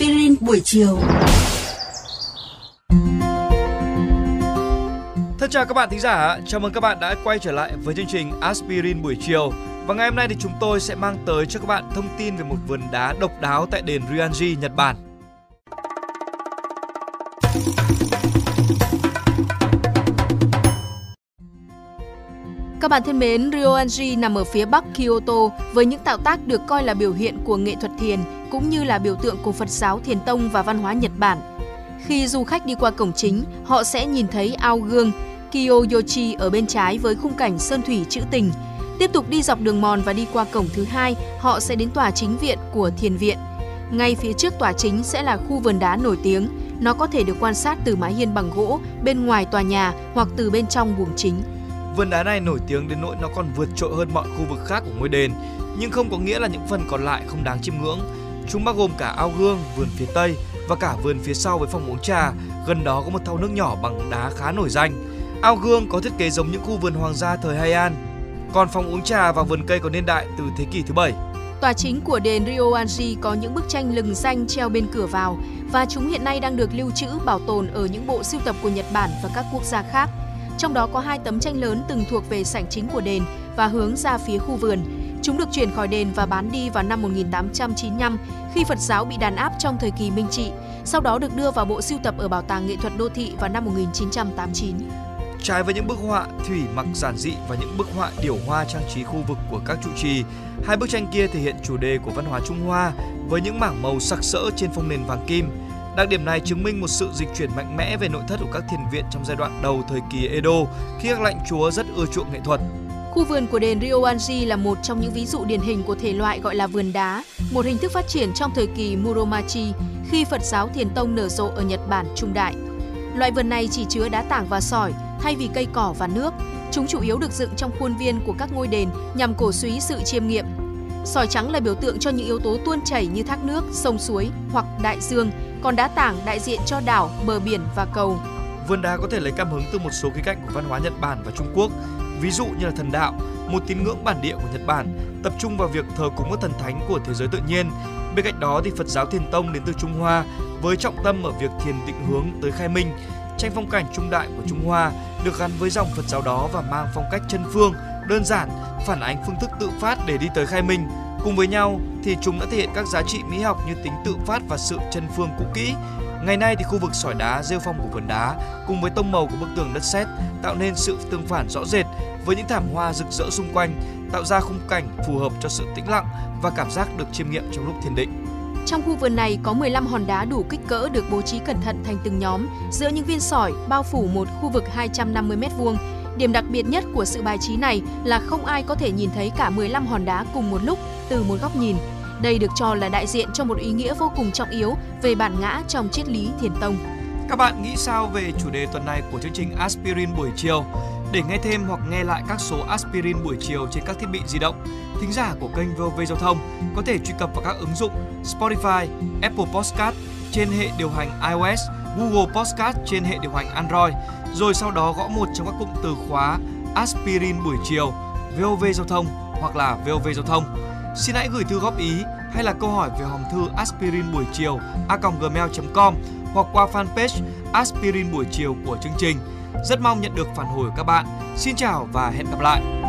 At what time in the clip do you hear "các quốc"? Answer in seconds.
79.34-79.64